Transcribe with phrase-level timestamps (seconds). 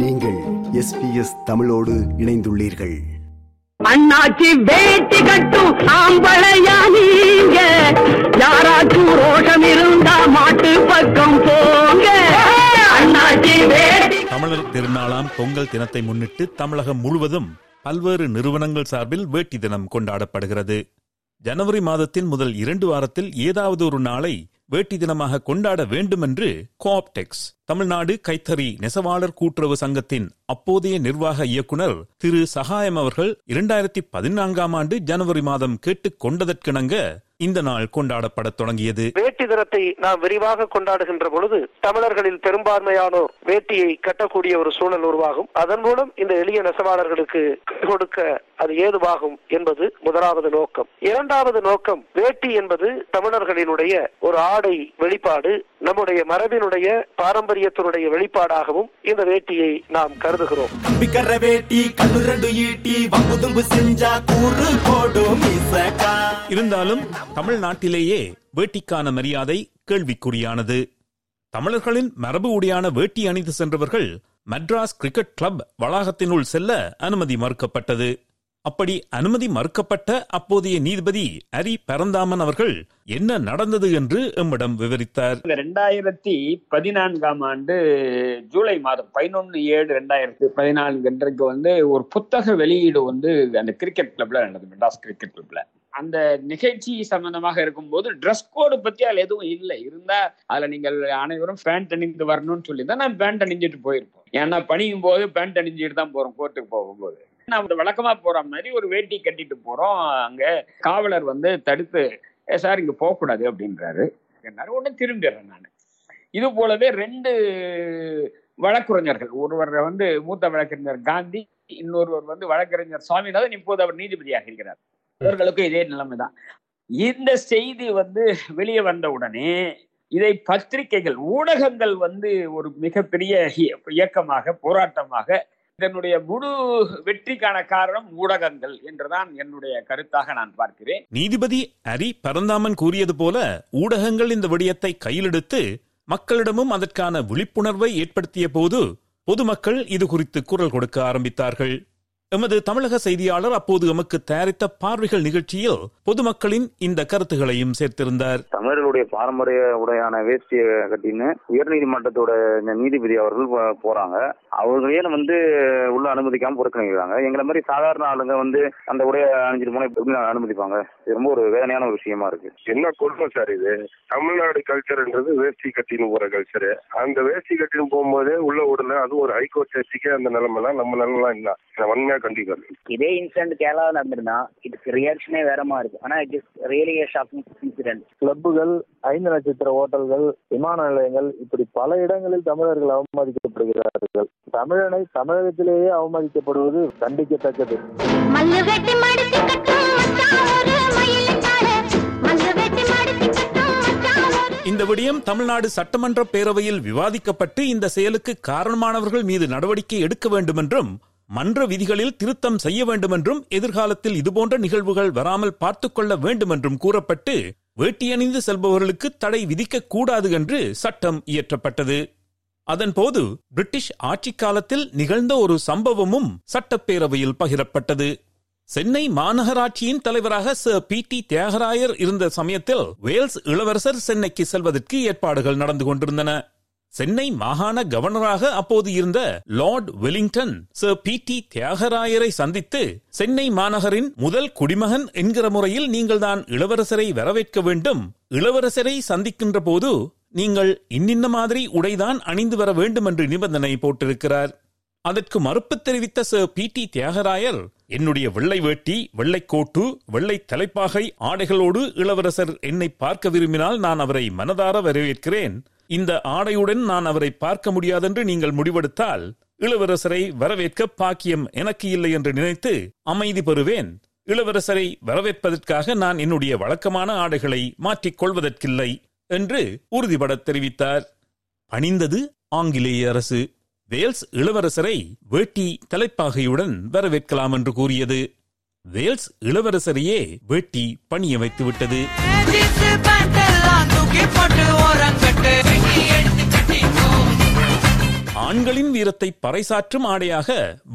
[0.00, 0.38] நீங்கள்
[0.72, 2.94] எஸ்பிஎஸ் தமிழோடு இணைந்துள்ளீர்கள்.
[3.84, 7.58] அண்ணாச்சி வேட்டி கட்டும் ஆம்பளையா நீங்க.
[8.42, 12.08] யாராச்சும் ரோஷம் இருந்தா மாட்டு பக்கம் போங்க.
[12.98, 17.48] அண்ணாச்சி வேட்டி தமிழர் திருநாளாம் பொங்கல் தினத்தை முன்னிட்டு தமிழகம் முழுவதும்
[17.82, 20.78] பல்வேறு நிறுவனங்கள் சார்பில் வேட்டி தினம் கொண்டாடப்படுகிறது.
[21.42, 26.48] ஜனவரி மாதத்தின் முதல் இரண்டு வாரத்தில் ஏதாவது ஒரு நாளை வேட்டி தினமாக கொண்டாட வேண்டும் என்று
[26.84, 34.96] கோஆப்டெக்ஸ் தமிழ்நாடு கைத்தறி நெசவாளர் கூட்டுறவு சங்கத்தின் அப்போதைய நிர்வாக இயக்குனர் திரு சகாயம் அவர்கள் இரண்டாயிரத்தி பதினான்காம் ஆண்டு
[35.10, 36.96] ஜனவரி மாதம் கேட்டுக் கொண்டதற்கிணங்க
[37.36, 39.10] இந்த நாள் கொண்டாடப்படத் தொடங்கியது.
[39.14, 45.48] வேட்டி தினத்தை நாம் விரிவாக கொண்டாடுகின்ற பொழுது தமிழர்களில் பெரும்பான்மையானோர் வேட்டியை கட்டக்கூடிய ஒரு சூழல் உருவாகும்.
[45.52, 47.42] அதன் மூலம் இந்த எளிய நெசவாளர்களுக்கு
[47.86, 50.88] கொடுக்க அது ஏதுவாகும் என்பது முதலாவது நோக்கம்.
[51.00, 54.63] இரண்டாவது நோக்கம் வேட்டி என்பது தமிழர்களினுடைய ஒரு ஆடு
[54.96, 60.72] வெளிப்பாடு நம்முடைய மரபினுடைய பாரம்பரியத்தினுடைய வெளிப்பாடாகவும் இந்த வேட்டியை நாம் கருதுகிறோம்.
[60.84, 66.12] கம்பிக்கர வேட்டி கண்ணு ரெண்டு ஈட்டி வம்பு தும்பு செஞ்சா கூறு போடும் இசக்கா.
[66.48, 67.00] இருந்தாலும்
[67.34, 70.92] தமிழ்நாட்டிலேயே வேட்டிக்கான மரியாதை கேள்விக்குறியானது.
[71.50, 74.18] தமிழர்களின் மரபு உடையான வேட்டி அணிந்து சென்றவர்கள்
[74.50, 78.22] மெட்ராஸ் கிரிக்கெட் கிளப் வளாகத்தினுள் செல்ல அனுமதி மறுக்கப்பட்டது.
[78.68, 81.24] அப்படி அனுமதி மறுக்கப்பட்ட அப்போதைய நீதிபதி
[81.56, 82.72] ஹரி பரந்தாமன் அவர்கள்
[83.16, 85.40] என்ன நடந்தது என்று எம்மிடம் விவரித்தார்.
[85.62, 86.36] ரெண்டாயிரத்தி
[86.74, 87.74] பதினான்காம் ஆண்டு
[88.52, 94.42] ஜூலை மாதம் பதினொன்னு ஏழு ரெண்டாயிரத்தி பதினான்கு அன்றைக்கு வந்து ஒரு புத்தக வெளியீடு வந்து அந்த கிரிக்கெட் கிளப்ல
[94.44, 95.62] நடந்தது மெட்ராஸ் கிரிக்கெட் கிளப்ல
[96.00, 96.16] அந்த
[96.52, 99.78] நிகழ்ச்சி சம்பந்தமாக இருக்கும்போது ட்ரெஸ் கோடு பத்தி அதுல எதுவும் இல்லை.
[99.88, 100.18] இருந்தா
[100.52, 104.26] அதுல நீங்கள் அனைவரும் பேண்ட் அணிந்து வரணும்னு சொல்லி தான் நான் பேண்ட் அணிஞ்சிட்டு போயிருப்போம்.
[104.40, 107.20] ஏன்னா பணியும் போது பேண்ட் அணிஞ்சிட்டு தான் போறோம் கோர்ட்டுக்கு போகும்போது.
[107.46, 109.98] நான் வழக்கமா போற மாதிரி ஒரு வேட்டி கட்டிட்டு போறோம்.
[110.24, 110.44] அங்க
[110.80, 112.20] காவலர் வந்து தடுத்து
[112.54, 114.04] சார் இங்க போக கூடாது அப்படின்றாரு.
[114.44, 115.70] என்னாரு உடனே திரும்பிடுறேன் நான்.
[116.30, 117.30] இது போலவே ரெண்டு
[118.62, 124.78] வழக்குரைஞர்கள் ஒருவர் வந்து மூத்த வழக்கறிஞர் காந்தி இன்னொருவர் வந்து வழக்கறிஞர் சுவாமிநாதன் இப்போது அவர் நீதிபதியாக இருக்கிறார்.
[125.20, 126.34] இவர்களுக்கும் இதே நிலைமைதான்
[126.90, 128.22] இந்த செய்தி வந்து
[128.54, 129.52] வெளியே வந்த உடனே
[130.12, 135.28] இதை பத்திரிகைகள் ஊடகங்கள் வந்து ஒரு மிகப்பெரிய இய- இயக்கமாக போராட்டமாக
[135.78, 136.48] இதனுடைய முழு
[137.06, 141.02] வெற்றிக்கான காரணம் ஊடகங்கள் என்றுதான் என்னுடைய கருத்தாக நான் பார்க்கிறேன்.
[141.08, 141.60] நீதிபதி
[141.92, 143.38] அரி பரந்தாமன் கூறியது போல
[143.82, 145.60] ஊடகங்கள் இந்த விடயத்தை கையிலெடுத்து
[146.08, 148.80] மக்களிடமும் அதற்கான விழிப்புணர்வை ஏற்படுத்திய போது
[149.28, 151.74] பொதுமக்கள் இது குறித்து குரல் கொடுக்க ஆரம்பித்தார்கள்.
[152.34, 158.40] எமது தமிழக செய்தியாளர் அப்போது எமக்கு தயாரித்த பார்வைகள் நிகழ்ச்சியில் பொதுமக்களின் இந்த கருத்துகளையும் சேர்த்திருந்தார்.
[158.56, 162.30] தமிழர்களுடைய பாரம்பரிய உடையான வேஷ்டியை கட்டின்னு உயர்நீதிமன்றத்தோட
[162.60, 163.50] இந்த நீதிபதி அவர்கள்
[163.84, 164.16] போறாங்க.
[164.62, 165.36] அவர்களே வந்து
[165.96, 167.16] உள்ள அனுமதிக்காம புறக்கணிக்கிறாங்க.
[167.26, 168.62] எங்களை மாதிரி சாதாரண ஆளுங்க வந்து
[168.92, 170.78] அந்த உடைய அணிஞ்சிட்டு போனா எப்படி அனுமதிப்பாங்க?
[171.04, 172.52] இது ரொம்ப ஒரு வேதனையான ஒரு விஷயமா இருக்கு.
[172.74, 173.74] என்ன கொடுமை சார் இது?
[174.14, 176.68] தமிழ்நாடு கல்ச்சர்ன்றது வேஷ்டி கட்டின்னு போற கல்ச்சர்
[177.04, 181.50] அந்த வேஷ்டி கட்டின்னு போகும்போதே உள்ள விடல அது ஒரு ஹைகோர்ட் சர்ச்சைக்கே அந்த நிலைமைலாம் நம்ம நிலைமைலாம் இல்ல.
[181.90, 187.44] வன்மையா கண்டிக்கிறேன் இதே இன்சிடென்ட் கேரளா நடந்திருந்தா இதுக்கு ரியாக்ஷனே வேறமா இருக்கு ஆனா it is really shocking
[187.62, 194.28] incident கிளப்புகள் ஐந்து நட்சத்திர ஹோட்டல்கள் விமான நிலையங்கள் இப்படி பல இடங்களில் தமிழர்கள் அவமதிக்கப்படுகிறார்கள்.
[194.52, 197.76] தமிழனை தமிழகத்திலேயே அவமதிக்கப்படுவது கண்டிக்கத்தக்கது.
[204.64, 210.90] இந்த விடயம் தமிழ்நாடு சட்டமன்ற பேரவையில் விவாதிக்கப்பட்டு இந்த செயலுக்கு காரணமானவர்கள் மீது நடவடிக்கை எடுக்க வேண்டும் என்றும்
[211.26, 219.46] மன்ற விதிகளில் திருத்தம் செய்ய வேண்டுமென்றும் எதிர்காலத்தில் இதுபோன்ற நிகழ்வுகள் வராமல் பார்த்துக்கொள்ள வேண்டுமென்றும் கூறப்பட்டு வேட்டியணிந்து செல்பவர்களுக்கு தடை
[219.46, 222.14] விதிக்க கூடாது என்று சட்டம் இயற்றப்பட்டது.
[222.70, 228.20] அதன்போது பிரிட்டிஷ் ஆட்சிக் காலத்தில் நிகழ்ந்த ஒரு சம்பவமும் சட்டப்பேரவையில் பகிரப்பட்டது.
[228.64, 231.04] சென்னை மாநகராட்சியின் தலைவராக சர் பி.
[231.08, 231.26] டி.
[231.28, 236.53] தியாகராயர் இருந்த சமயத்தில் வேல்ஸ் இளவரசர் சென்னைக்கு செல்வதற்கு ஏற்பாடுகள் நடந்து கொண்டிருந்தன.
[236.96, 239.20] சென்னை மாகாண கவர்னராக அப்போது இருந்த
[239.60, 247.06] lord Wellington sir P T தியாகராயரை சந்தித்து சென்னை மாநகரின் முதல் குடிமகன் என்கிற முறையில் நீங்கள்தான் இளவரசரை
[247.12, 248.02] வரவேற்க வேண்டும்.
[248.30, 249.90] இளவரசரை சந்திக்கின்ற போது
[250.32, 254.52] நீங்கள் இன்னின்ன மாதிரி உடைதான் அணிந்து வர வேண்டும் என்று நிபந்தனை போட்டிருக்கிறார்.
[255.04, 261.80] அதற்கு மறுப்பு தெரிவித்த சர் பி டி தியாகராயர் என்னுடைய வெள்ளை வேட்டி வெள்ளை கோட்டு வெள்ளை தலைப்பாகை ஆடைகளோடு
[261.94, 265.56] இளவரசர் என்னை பார்க்க விரும்பினால் நான் அவரை மனதார வரவேற்கிறேன்.
[265.86, 272.92] இந்த ஆடையுடன் நான் அவரை பார்க்க முடியாதென்று நீங்கள் முடிவெடுத்தால் இளவரசரை வரவேற்க பாக்கியம் எனக்கு இல்லை என்று நினைத்து
[273.02, 273.96] அமைதி பெறுவேன்.
[274.26, 281.02] இளவரசரை வரவேற்பதற்காக நான் என்னுடைய வழக்கமான ஆடைகளை மாற்றிக் கொள்வதற்கில்லை என்று உறுதிபட தெரிவித்தார்.
[281.72, 283.52] பணிந்தது ஆங்கிலேய அரசு.
[283.88, 288.34] வேல்ஸ் இளவரசரை வேட்டி தலைப்பாகையுடன் வரவேற்கலாம் என்று கூறியது.
[288.82, 292.06] வேல்ஸ் இளவரசரையே வேட்டி பணிய வைத்துவிட்டது.
[298.46, 300.48] ஆண்களின் வீரத்தை பறைசாற்றும் ஆடையாக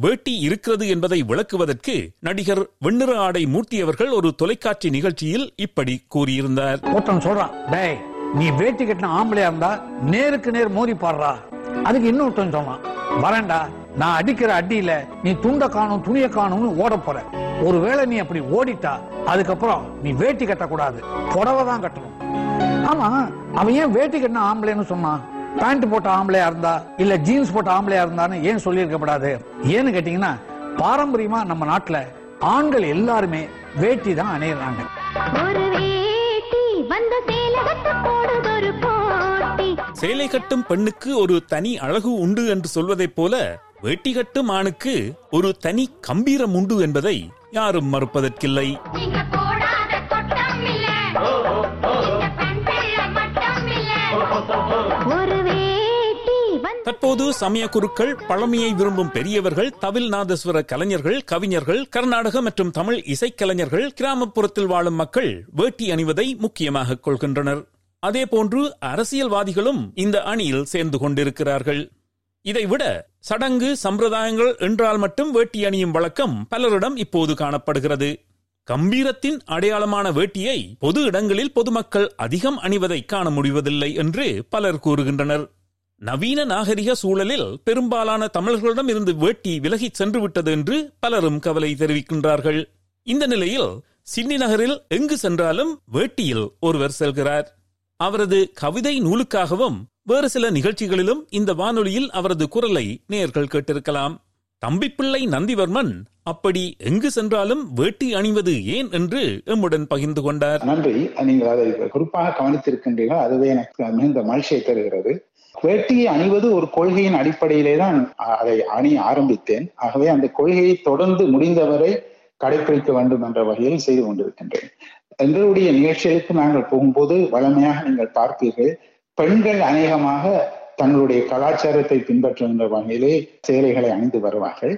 [0.04, 1.96] வேட்டி இருக்கிறது என்பதை விளக்குவதற்கு
[2.28, 6.80] நடிகர் வெண்ணிற ஆடை மூர்த்தி அவர்கள் ஒரு தொலைக்காட்சி நிகழ்ச்சியில் இப்படி கூறியிருந்தார்.
[6.94, 7.98] ஒருத்தன் சொல்றான் டேய்
[8.40, 9.72] நீ வேட்டி கட்டின ஆம்பளையா இருந்தா
[10.14, 11.32] நேருக்கு நேர் மோதி பாடுறா.
[11.88, 12.84] அதுக்கு இன்னொருத்தன் சொன்னான்
[13.24, 13.60] வரேன்டா
[14.02, 14.92] நான் அடிக்கிற அடியில
[15.24, 17.18] நீ துண்ட காணும் துணிய காணும்னு ஓட போற.
[17.68, 18.94] ஒருவேளை நீ அப்படி ஓடிட்டா
[19.34, 21.00] அதுக்கப்புறம் நீ வேட்டி கட்டக்கூடாது.
[21.34, 22.16] புடவை தான் கட்டணும்.
[22.90, 23.08] ஆமா
[23.56, 25.22] அவன் ஏன் வேட்டி கட்டின ஆம்பளைன்னு சொன்னான்
[25.60, 29.30] பேண்ட் போட்ட ஆம்பளையா இருந்தா இல்ல ஜீன்ஸ் போட்ட ஆம்பளையா இருந்தான்னு ஏன் சொல்லியிருக்கப்படாது?
[29.76, 30.32] ஏன்னு கேட்டீங்கன்னா
[30.82, 32.00] பாரம்பரியமா நம்ம நாட்டுல
[32.54, 33.42] ஆண்கள் எல்லாருமே
[33.76, 34.82] வேட்டி தான் அணியிறாங்க.
[35.42, 39.68] ஒரு வேட்டி வந்த சேலகத்து போடுதொரு போட்டி.
[40.02, 43.36] சேலை கட்டும் பெண்ணுக்கு ஒரு தனி அழகு உண்டு என்று சொல்வதைப் போல
[43.82, 44.96] வேட்டி கட்டும் ஆணுக்கு
[45.32, 47.18] ஒரு தனி கம்பீரம் உண்டு என்பதை
[47.52, 48.70] யாரும் மறுப்பதற்கில்லை.
[57.32, 64.94] சமய குருக்கள் பழமையை விரும்பும் பெரியவர்கள் தவில் நாதஸ்வர கலைஞர்கள் கவிஞர்கள் கர்நாடக மற்றும் தமிழ் இசைக்கலைஞர்கள் கிராமப்புறத்தில் வாழும்
[64.94, 67.64] மக்கள் வேட்டி அணிவதை முக்கியமாக கொள்கின்றனர்.
[68.08, 71.92] அதேபோன்று அரசியல்வாதிகளும் இந்த அணியில் சேர்ந்து கொண்டிருக்கிறார்கள்.
[72.42, 78.20] இதைவிட சடங்கு சம்பிரதாயங்கள் என்றால் மட்டும் வேட்டி அணியும் வழக்கம் பலரிடம் இப்போது காணப்படுகிறது.
[78.64, 85.46] கம்பீரத்தின் அடையாளமான வேட்டியை பொது இடங்களில் பொதுமக்கள் அதிகம் அணிவதை காண முடிவதில்லை என்று பலர் கூறுகின்றனர்.
[86.02, 92.64] நவீன நாகரிக சூழலில் பெரும்பாலான தமிழர்களிடம் இருந்து வேட்டி விலகி சென்று விட்டது என்று பலரும் கவலை தெரிவிக்கின்றார்கள்.
[93.04, 93.70] இந்த நிலையில்
[94.02, 97.46] சிட்னி நகரில் எங்கு சென்றாலும் வேட்டியில் ஒருவர் செல்கிறார்.
[97.96, 104.16] அவரது கவிதை நூலுக்காகவும் வேறு சில நிகழ்ச்சிகளிலும் இந்த வானொலியில் அவரது குரலை நேயர்கள் கேட்டிருக்கலாம்.
[104.68, 110.64] தம்பிப்பிள்ளை நந்திவர்மன் அப்படி எங்கு சென்றாலும் வேட்டி அணிவது ஏன் என்று எம்முடன் பகிர்ந்து கொண்டார்.
[110.64, 111.10] நன்றி.
[111.24, 113.20] நீங்கள் அதை குறிப்பாக கவனித்திருக்கின்றீர்கள்.
[113.20, 115.29] அதுவே எனக்கு மிகுந்த மகிழ்ச்சியை தருகிறது.
[115.66, 117.98] வேட்டியை அணிவது ஒரு கொள்கையின் அடிப்படையிலே தான்
[118.42, 119.66] அதை அணிய ஆரம்பித்தேன்.
[119.86, 121.92] ஆகவே அந்த கொள்கையை தொடர்ந்து முடிந்தவரை
[122.44, 124.70] கடைபிடிக்க வேண்டும் என்ற வகையில் செய்து கொண்டிருக்கின்றேன்.
[125.26, 128.72] எங்களுடைய நிகழ்ச்சிகளுக்கு நாங்கள் போகும்போது வளமையாக நீங்கள் பார்ப்பீர்கள்
[129.18, 130.26] பெண்கள் அநேகமாக
[130.82, 133.14] தங்களுடைய கலாச்சாரத்தை பின்பற்றுகின்ற வகையிலே
[133.48, 134.76] சேலைகளை அணிந்து வருவார்கள்.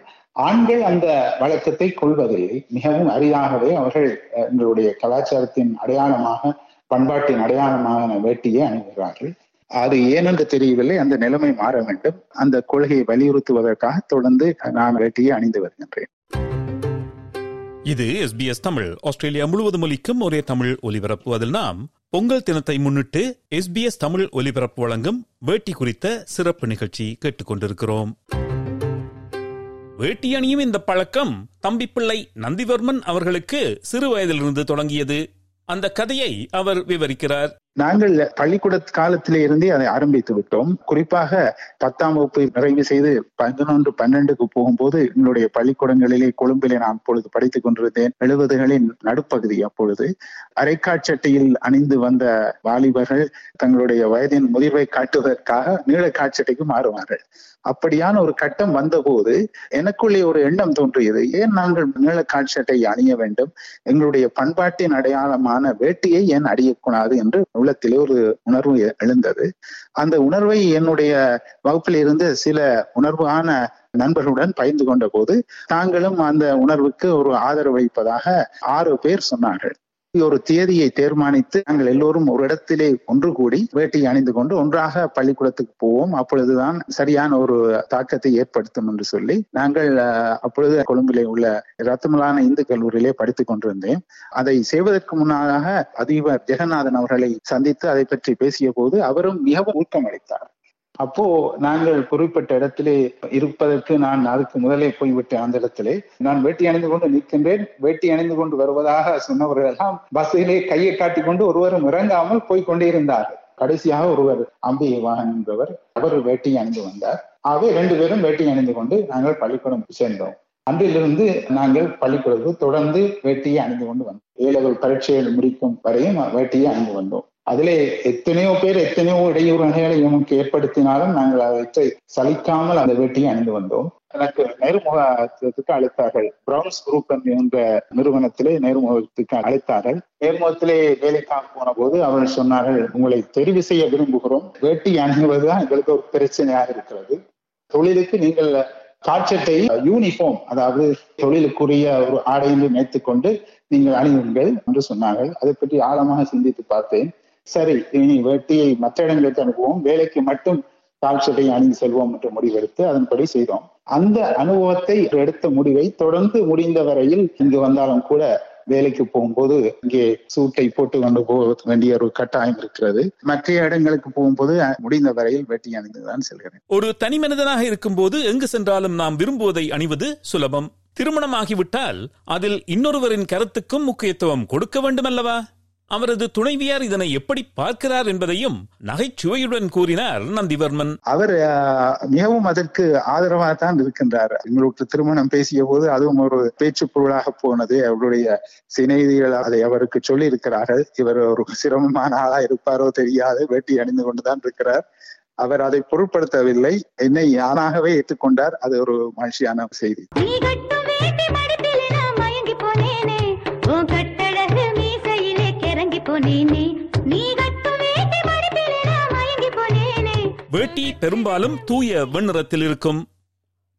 [0.48, 1.07] ஆண்கள் அந்த
[1.39, 2.57] வழக்கத்தை கொள்வதில்லை.
[2.75, 4.10] மிகவும் அரிதாகவே அவர்கள்
[4.48, 6.54] எங்களுடைய கலாச்சாரத்தின் அடையாளமாக
[6.88, 9.31] பண்பாட்டின் அடையாளமாக வேட்டியை அணிகிறார்கள்.
[9.71, 10.97] அது ஏனென்று தெரியவில்லை.
[10.97, 12.23] அந்த நிலைமை மாற வேண்டும்.
[12.29, 16.06] அந்த கொள்கையை வலியுறுத்துவதற்காக தொடர்ந்து நான் வேட்டியை அணிந்து வருகின்றேன்.
[17.83, 18.95] இது எஸ்பிஎஸ் தமிழ்.
[19.01, 25.25] ஆஸ்திரேலியா முழுவதும் ஒலிக்கும் ஒரே தமிழ் ஒலிபரப்பு அதில் நாம் பொங்கல் தினத்தை முன்னிட்டு எஸ்பிஎஸ் தமிழ் ஒலிபரப்பு வழங்கும்
[25.38, 28.12] வேட்டி குறித்த சிறப்பு நிகழ்ச்சி கேட்டுக்கொண்டிருக்கிறோம்.
[29.97, 35.29] வேட்டி அணியும் இந்த பழக்கம் தம்பி பிள்ளை நந்திவர்மன் அவர்களுக்கு சிறு வயதிலிருந்து தொடங்கியது.
[35.65, 37.50] அந்த கதையை அவர் விவரிக்கிறார்.
[37.73, 40.71] நாங்கள் பள்ளிக்கூட காலத்திலே இருந்தே அதை ஆரம்பித்து விட்டோம்.
[40.85, 48.12] குறிப்பாக பத்தாம் வகுப்பு நிறைவு செய்து பதினொன்று பன்னெண்டுக்கு போகும்போது எங்களுடைய பள்ளிக்கூடங்களிலே கொழும்பிலே நான் அப்பொழுது படித்துக் கொண்டிருந்தேன்.
[48.19, 50.15] எழுபதுகளின் நடுப்பகுதி அப்பொழுது.
[50.62, 52.25] அரைக்காட்சட்டையில் அணிந்து வந்த
[52.62, 57.23] வாலிபர்கள் தங்களுடைய வயதின் முதிர்வை காட்டுவதற்காக நீள காட்சட்டைக்கு மாறுவார்கள்.
[57.69, 61.31] அப்படியான ஒரு கட்டம் வந்தபோது எனக்குள்ளே ஒரு எண்ணம் தோன்றியது.
[61.31, 63.51] ஏன் நாங்கள் நீள காட்சட்டை அணிய வேண்டும்?
[63.83, 68.18] எங்களுடைய பண்பாட்டின் அடையாளமான வேட்டியை ஏன் அணியக்கூடாது என்று உள்ளத்திலே ஒரு
[68.50, 69.46] உணர்வு எழுந்தது.
[70.02, 71.13] அந்த உணர்வை என்னுடைய
[71.62, 72.60] வகுப்பில் இருந்து சில
[73.02, 73.50] உணர்வான
[73.98, 75.36] நண்பர்களுடன் பகிர்ந்து கொண்ட போது
[75.68, 78.26] தாங்களும் அந்த உணர்வுக்கு ஒரு ஆதரவு அளிப்பதாக
[78.76, 79.76] ஆறு பேர் சொன்னார்கள்.
[80.13, 86.13] ஒரு தேதியை தீர்மானித்து நாங்கள் எல்லோரும் ஒரு இடத்திலே ஒன்று கூடி வேட்டியை அணிந்து கொண்டு ஒன்றாக பள்ளிக்கூடத்துக்கு போவோம்.
[86.13, 91.45] அப்பொழுதுதான் சரியான ஒரு தாக்கத்தை ஏற்படுத்தும் என்று சொல்லி நாங்கள் அஹ், அப்பொழுது கொழும்பிலே உள்ள
[91.83, 94.01] ரத்தமலான இந்து கல்லூரியிலே படித்துக் கொண்டிருந்தேன்.
[94.33, 95.65] அதை செய்வதற்கு முன்னதாக
[95.97, 100.47] அதிபர் ஜெகநாதன் அவர்களை சந்தித்து அதை பற்றி பேசிய போது அவரும் மிகவும் ஊக்கமளித்தார்.
[101.04, 101.26] அப்போ
[101.66, 102.96] நாங்கள் குறிப்பிட்ட இடத்திலே
[103.38, 105.94] இருப்பதற்கு நான் அதுக்கு முதலே போய்விட்டேன் அந்த இடத்திலே.
[106.26, 107.64] நான் வேட்டி அணிந்து கொண்டு நிற்கின்றேன்.
[107.86, 113.40] வேட்டி அணிந்து கொண்டு வருவதாக சொன்னவர்கள் எல்லாம் பஸ்ஸிலே கையை காட்டி கொண்டு ஒருவரும் இறங்காமல் போய் இருந்தார்கள்.
[113.62, 117.20] கடைசியாக ஒருவர் அம்பிகை வாகன் என்பவர் அவர் வேட்டி அணிந்து வந்தார்.
[117.50, 120.38] ஆகவே ரெண்டு பேரும் வேட்டி அணிந்து கொண்டு நாங்கள் பள்ளிக்கூடம் சேர்ந்தோம்
[120.70, 121.26] அன்றிலிருந்து
[121.58, 124.26] நாங்கள் பள்ளிக்கூடத்துக்கு தொடர்ந்து வேட்டியை அணிந்து கொண்டு வந்தோம்.
[124.46, 127.26] ஏழவர் பரீட்சைகள் முடிக்கும் வரையும் வேட்டியை அணிந்து வந்தோம்.
[127.44, 133.88] அதிலே எத்தனையோ பேர் எத்தனையோ இடையூறுகளை நமக்கு ஏற்படுத்தினாலும் நாங்கள் அவற்றை சலிக்காமல் அந்த வேட்டியை அணிந்து வந்தோம்.
[134.16, 136.28] எனக்கு நேர்முகத்துக்கு அழைத்தார்கள்.
[136.44, 140.00] பிரவுன்ஸ் குரூப் என்ற நிறுவனத்திலே நேர்முகத்துக்கு அழைத்தார்கள்.
[140.24, 144.45] நேர்முகத்திலே வேலைக்காக போன போது அவர்கள் சொன்னார்கள் உங்களை தெரிவு செய்ய விரும்புகிறோம்.
[144.60, 147.18] வேட்டி அணிவதுதான் எங்களுக்கு ஒரு பிரச்சனையாக இருக்கிறது.
[147.68, 148.52] தொழிலுக்கு நீங்கள்
[149.00, 149.56] காட்சத்தை
[149.90, 150.83] யூனிஃபார்ம் அதாவது
[151.21, 152.50] தொழிலுக்குரிய ஒரு ஆடை
[152.81, 153.30] என்று கொண்டு
[153.68, 155.31] நீங்கள் அணியுங்கள் என்று சொன்னார்கள்.
[155.42, 157.10] அதை பற்றி ஆழமாக சிந்தித்து பார்த்தேன்.
[157.44, 159.81] சரி இனி வேட்டியை மற்ற இடங்களுக்கு அனுப்புவோம்.
[159.81, 160.60] வேலைக்கு மட்டும்
[161.02, 163.66] கால் சட்டை அணிந்து செல்வோம் என்று முடிவெடுத்து அதன்படி செய்தோம்.
[163.83, 170.98] அந்த அனுபவத்தை எடுத்த முடிவை தொடர்ந்து முடிந்த வரையில் இங்கு வந்தாலும் கூட வேலைக்கு போகும்போது இங்கே சூட்டை போட்டு
[171.00, 173.02] கொண்டு போக வேண்டிய ஒரு கட்டாயம் இருக்கிறது.
[173.21, 176.62] மற்ற இடங்களுக்கு போகும்போது முடிந்த வரையில் வேட்டி அணிந்துதான் செல்கிறேன்.
[176.68, 180.69] ஒரு தனி மனிதனாக இருக்கும்போது எங்கு சென்றாலும் நாம் விரும்புவதை அணிவது சுலபம்.
[181.00, 185.38] திருமணமாகிவிட்டால் அதில் இன்னொருவரின் கருத்துக்கும் முக்கியத்துவம் கொடுக்க வேண்டுமல்லவா?
[185.95, 188.57] அவரது துணைவியார் இதனை எப்படி பார்க்கிறார் என்பதையும்
[188.90, 190.94] நகைச்சுவையுடன் கூறினார் நந்திவர்மன்.
[191.14, 191.33] அவர்
[192.07, 192.83] மிகவும் அதற்கு
[193.14, 194.36] ஆதரவாக தான் இருக்கின்றார்.
[194.44, 197.78] எங்களுக்கு திருமணம் பேசிய போது அதுவும் ஒரு பேச்சு பொருளாக போனது.
[197.88, 198.40] அவருடைய
[198.78, 203.45] சிநேகிதிகள் அதை அவருக்கு சொல்லி இருக்கிறார்கள் இவர் ஒரு சிரமமான ஆளா இருப்பாரோ தெரியாது.
[203.50, 204.86] வேட்டி அணிந்து கொண்டுதான் இருக்கிறார்.
[205.44, 206.74] அவர் அதை பொருட்படுத்தவில்லை.
[206.95, 208.57] என்னை யானாகவே ஏற்றுக்கொண்டார்.
[208.60, 210.06] அது ஒரு மகிழ்ச்சியான செய்தி.
[216.21, 216.90] போனேனே.
[217.04, 217.33] நீ
[220.49, 223.07] வேட்டி பெரும்பாலும் தூய வெண்ணிறத்தில் இருக்கும்.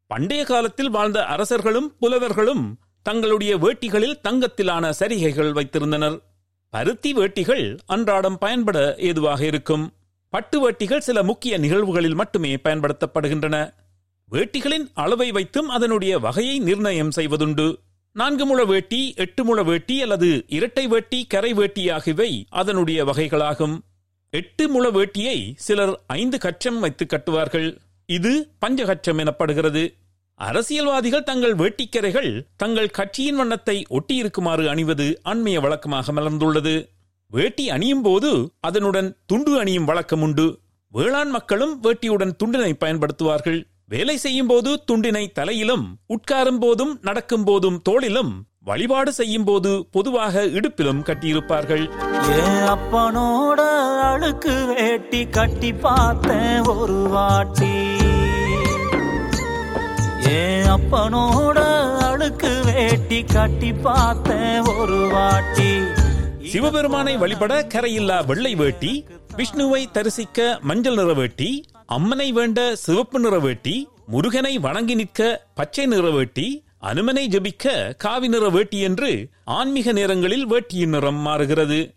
[0.06, 6.22] பண்டைய காலத்தில் வாழ்ந்த அரசர்களும் புலவர்களும் தங்களுடைய வேட்டிகளில் தங்கத்திலான சரிகைகள் வைத்திருந்தனர்.
[6.70, 9.92] பருத்தி வேட்டிகள் அன்றாடம் பயன்பட ஏதுவாக இருக்கும்.
[10.30, 13.74] பட்டு வேட்டிகள் சில முக்கிய நிகழ்வுகளில் மட்டுமே பயன்படுத்தப்படுகின்றன.
[14.32, 17.74] வேட்டிகளின் அளவை வைத்தும் அதனுடைய வகையை நிர்ணயம் செய்வதுண்டு.
[18.14, 23.78] நான்கு முழ வேட்டி எட்டு முழ வேட்டி அல்லது இரட்டை வேட்டி கரை வேட்டி ஆகியவை அதனுடைய வகைகளாகும்.
[24.30, 27.78] எட்டு முழ வேட்டியை சிலர் ஐந்து கச்சம் வைத்து கட்டுவார்கள்.
[28.06, 29.94] இது பஞ்சகச்சம் எனப்படுகிறது.
[30.34, 36.88] அரசியல்வாதிகள் தங்கள் வேட்டிக்கரைகள் தங்கள் கட்சியின் வண்ணத்தை ஒட்டியிருக்குமாறு அணிவது அண்மைய வழக்கமாக மலர்ந்துள்ளது.
[37.26, 40.58] வேட்டி அணியும் போது அதனுடன் துண்டு அணியும் வழக்கம் உண்டு.
[40.88, 43.60] வேளாண் மக்களும் வேட்டியுடன் துண்டினை பயன்படுத்துவார்கள்.
[43.92, 45.84] வேலை செய்யும் போது துண்டினை தலையிலும்
[46.14, 48.30] உட்காரும் போதும் நடக்கும் போதும் தோளிலும்
[48.68, 51.84] வழிபாடு செய்யும் போது பொதுவாக இடுப்பிலும் கட்டியிருப்பார்கள்.
[52.36, 53.60] என் அப்பனோட
[54.10, 57.72] அழுக்கு வேட்டி கட்டி பார்த்தேன் ஒரு வாட்டி.
[60.36, 61.58] என் அப்பனோட
[62.08, 65.70] அழுக்கு வேட்டி கட்டி பார்த்தேன் ஒரு வாட்டி.
[66.48, 68.94] சிவபெருமானை வழிபட கரையில்லா வெள்ளை வேட்டி
[69.36, 71.50] விஷ்ணுவை தரிசிக்க மஞ்சள் நிற வேட்டி
[71.86, 78.48] அம்மனை வேண்ட சிவப்பு நிற வேட்டி முருகனை வணங்கி நிற்க பச்சை நிற வேட்டி அனுமனை ஜபிக்க காவி நிற
[78.48, 81.94] வேட்டி என்று ஆன்மீக நேரங்களில் வேட்டியின் நிறம் மாறுகிறது.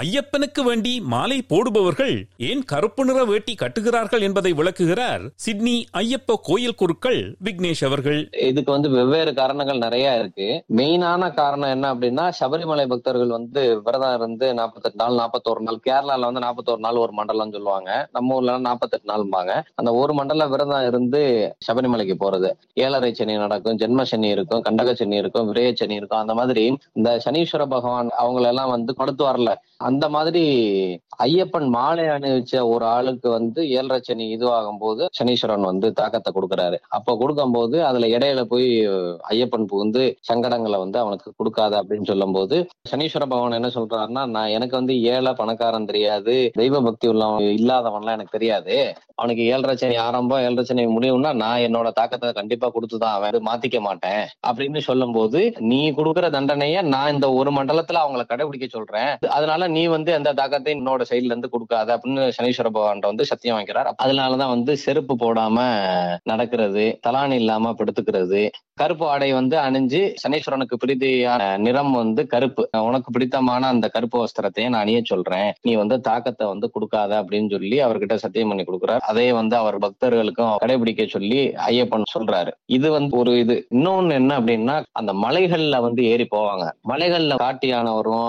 [0.00, 2.14] ஐயப்பனுக்கு வேண்டி மாலை போடுபவர்கள்
[2.46, 8.18] ஏன் கருப்பு நிற வேட்டி கட்டுகிறார்கள் என்பதை விளக்குகிறார் சிட்னி ஐயப்ப கோயில் குருக்கள் விக்னேஷ் அவர்கள்.
[8.48, 10.48] இதுக்கு வந்து வெவ்வேறு காரணங்கள் நிறைய இருக்கு.
[10.78, 16.44] மெயினான காரணம் என்ன அப்படின்னா சபரிமலை பக்தர்கள் வந்து விரதம் இருந்து நாற்பத்தெட்டு நாள் நாற்பத்தோரு நாள் கேரளால வந்து
[16.46, 17.90] நாற்பத்தோரு நாள் ஒரு மண்டலம் சொல்லுவாங்க.
[18.18, 21.22] நம்ம ஊர்ல நாற்பத்தெட்டு நாள்பாங்க அந்த ஒரு மண்டலம் விரதம் இருந்து
[21.68, 22.50] சபரிமலைக்கு போறது.
[22.84, 26.22] ஏழரை சனி நடக்கும் ஜென்ம சனி இருக்கும் கண்டக சனி இருக்கும் விரய சனி இருக்கும்.
[26.24, 26.66] அந்த மாதிரி
[26.98, 29.50] இந்த சனீஸ்வர பகவான் அவங்களெல்லாம் வந்து கொடுத்து வரல.
[29.88, 30.42] அந்த மாதிரி
[31.24, 36.76] ஐயப்பன் மாலை அணிவிச்ச ஒரு ஆளுக்கு வந்து ஏழரை சனி இதுவாகும் போது சனீஸ்வரன் வந்து தாக்கத்தை கொடுக்கறாரு.
[36.96, 38.68] அப்ப கொடுக்கும்போது அதுல இடையில போய்
[39.32, 42.56] ஐயப்பன் புகுந்து சங்கடங்களை வந்து அவனுக்கு கொடுக்காத அப்படின்னு சொல்லும் போது
[42.90, 48.36] சனீஸ்வர பகவான் என்ன சொல்றாருன்னா நான் எனக்கு வந்து ஏழை பணக்காரன் தெரியாது தெய்வ பக்தி உள்ளவன் இல்லாதவன்லாம் எனக்கு
[48.38, 48.76] தெரியாது.
[49.20, 54.22] அவனுக்கு ஏழரை சனி ஆரம்பம் ஏழரை சனி முடியும்னா நான் என்னோட தாக்கத்தை கண்டிப்பா கொடுத்துதான் அவன் மாத்திக்க மாட்டேன்
[54.48, 59.12] அப்படின்னு சொல்லும் போது நீ கொடுக்குற தண்டனைய நான் இந்த ஒரு மண்டலத்துல அவங்கள கடைபிடிக்க சொல்றேன்.
[59.36, 63.90] அதனால நீ வந்து அந்த தாக்கத்தையும் என்னோட சைட்ல இருந்து கொடுக்காத அப்படின்னு சனீஸ்வர பகவான் வந்து சத்தியம் வைக்கிறார்
[63.96, 65.58] அதனாலதான் வந்து செருப்பு போடாம
[66.24, 68.42] நடக்கிறது தலான் இல்லாம படுத்துக்கிறது
[68.80, 72.62] கருப்பு ஆடை வந்து அணிஞ்சு சனீஸ்வரனுக்கு பிரீதியான நிறம் வந்து கருப்பு.
[72.86, 75.50] உனக்கு பிடித்தமான அந்த கருப்பு வஸ்திரத்தையே நான் அணிய சொல்றேன்.
[75.66, 79.02] நீ வந்து தாக்கத்தை வந்து கொடுக்காத அப்படின்னு சொல்லி அவர்கிட்ட சத்தியம் பண்ணி கொடுக்குறாரு.
[79.10, 81.38] அதே வந்து அவர் பக்தர்களுக்கும் கடைபிடிக்க சொல்லி
[81.68, 82.52] ஐயப்பன் சொல்றாரு.
[82.78, 83.56] இது வந்து ஒரு இது.
[83.76, 86.66] இன்னொன்னு என்ன அப்படின்னா அந்த மலைகள்ல வந்து ஏறி போவாங்க.
[86.92, 88.28] மலைகள்ல காட்டு யானை வரும்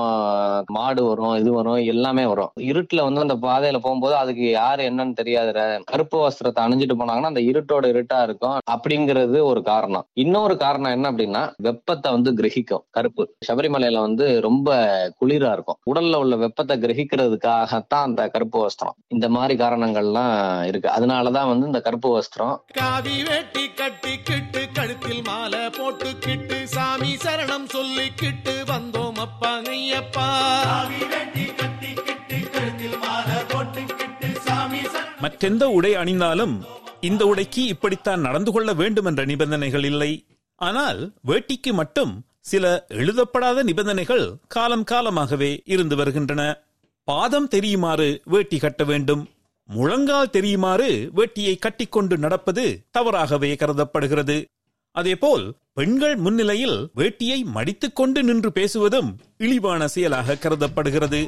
[0.78, 2.54] மாடு வரும் இது வரும் எல்லாமே வரும்.
[2.70, 5.52] இருட்டுல வந்து அந்த பாதையில போகும்போது அதுக்கு யாரு என்னன்னு தெரியாது
[5.94, 8.58] கருப்பு வஸ்திரத்தை அணிஞ்சிட்டு போனாங்கன்னா அந்த இருட்டோட இருட்டா இருக்கும்.
[8.76, 10.08] அப்படிங்கிறது ஒரு காரணம்.
[10.36, 12.82] இன்னொரு காரணம் என்ன அப்படின்னா வெப்பத்தை வந்து கிரகிக்கும்.
[12.90, 13.24] கருப்பு.
[13.48, 14.70] சபரிமலையில வந்து ரொம்ப
[15.22, 15.78] குளிரா இருக்கும்.
[15.92, 18.98] உடல்ல உள்ள வெப்பத்தை கிரகிக்கிறதுக்காகத்தான் அந்த கருப்பு வஸ்திரம்.
[19.08, 20.90] இந்த மாதிரி காரணங்கள்லாம் இருக்கு.
[20.90, 29.20] அதனாலதான் வந்து இந்த கருப்பு வஸ்திரம் காவி வேட்டி கட்டிக்கிட்டு கழுத்தில் மாலை போட்டுக்கிட்டு சாமி சரணம் சொல்லிக்கிட்டு வந்தோம்
[29.28, 30.30] அப்பா ஐயப்பா
[30.70, 34.82] காவி வேட்டி கட்டிக்கிட்டு கழுத்தில் மாலை போட்டுக்கிட்டு சாமி
[35.20, 36.58] மற்றெந்த உடை அணிந்தாலும்
[37.08, 40.12] இந்த உடைக்கு இப்படித்தான் நடந்து கொள்ள வேண்டும் என்ற நிபந்தனைகள் இல்லை.
[40.62, 42.14] ஆனால் வேட்டிக்கு மட்டும்
[42.52, 42.66] சில
[43.00, 46.42] எழுதப்படாத நிபந்தனைகள் காலம் காலமாகவே இருந்து வருகின்றன.
[47.08, 49.24] பாதம் தெரியுமாறு வேட்டி கட்ட வேண்டும்.
[49.70, 54.38] முழங்கால் தெரியுமாறு வேட்டியை கட்டிக்கொண்டு நடப்பது தவறாகவே கருதப்படுகிறது.
[54.96, 61.22] அதேபோல் பெண்கள் முன்னிலையில் வேட்டியை மடித்துக்கொண்டு நின்று பேசுவதும் இழிவான செயலாக கருதப்படுகிறது.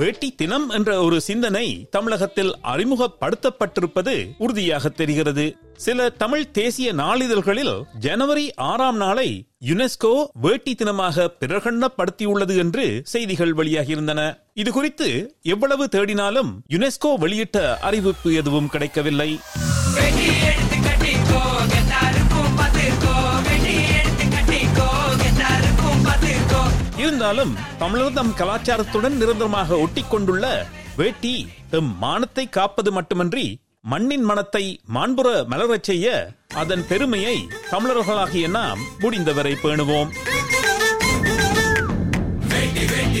[0.00, 4.14] வேட்டி தினம் என்ற ஒரு சிந்தனை தமிழகத்தில் அறிமுகப்படுத்தப்பட்டிருப்பது
[4.44, 5.44] உறுதியாக தெரிகிறது.
[5.86, 7.74] சில தமிழ் தேசிய நாளிதழ்களில்
[8.06, 9.28] ஜனவரி ஆறாம் நாளை
[9.70, 10.12] யுனெஸ்கோ
[10.44, 14.20] வேட்டி தினமாக பிரகடனப்படுத்தியுள்ளது என்று செய்திகள் வெளியாகியிருந்தன.
[14.54, 15.10] இது குறித்து
[15.54, 19.30] எவ்வளவு தேடினாலும் யுனெஸ்கோ வெளியிட்ட அறிவிப்பு எதுவும் கிடைக்கவில்லை.
[27.10, 30.44] இருந்தாலும் தமிழர் தம் கலாச்சாரத்துடன் நிரந்தரமாக ஒட்டி கொண்டுள்ள
[30.96, 31.32] வேட்டி
[31.70, 33.46] தம் மானத்தை காப்பது மட்டுமன்றி
[33.80, 34.62] மண்ணின் மனத்தை
[34.94, 37.36] மாண்புற மலரச் செய்ய அதன் பெருமையை
[37.70, 40.10] தமிழர்களாகிய நாம் முடிந்தவரை பேணுவோம்.
[42.48, 43.20] வேட்டி வேட்டி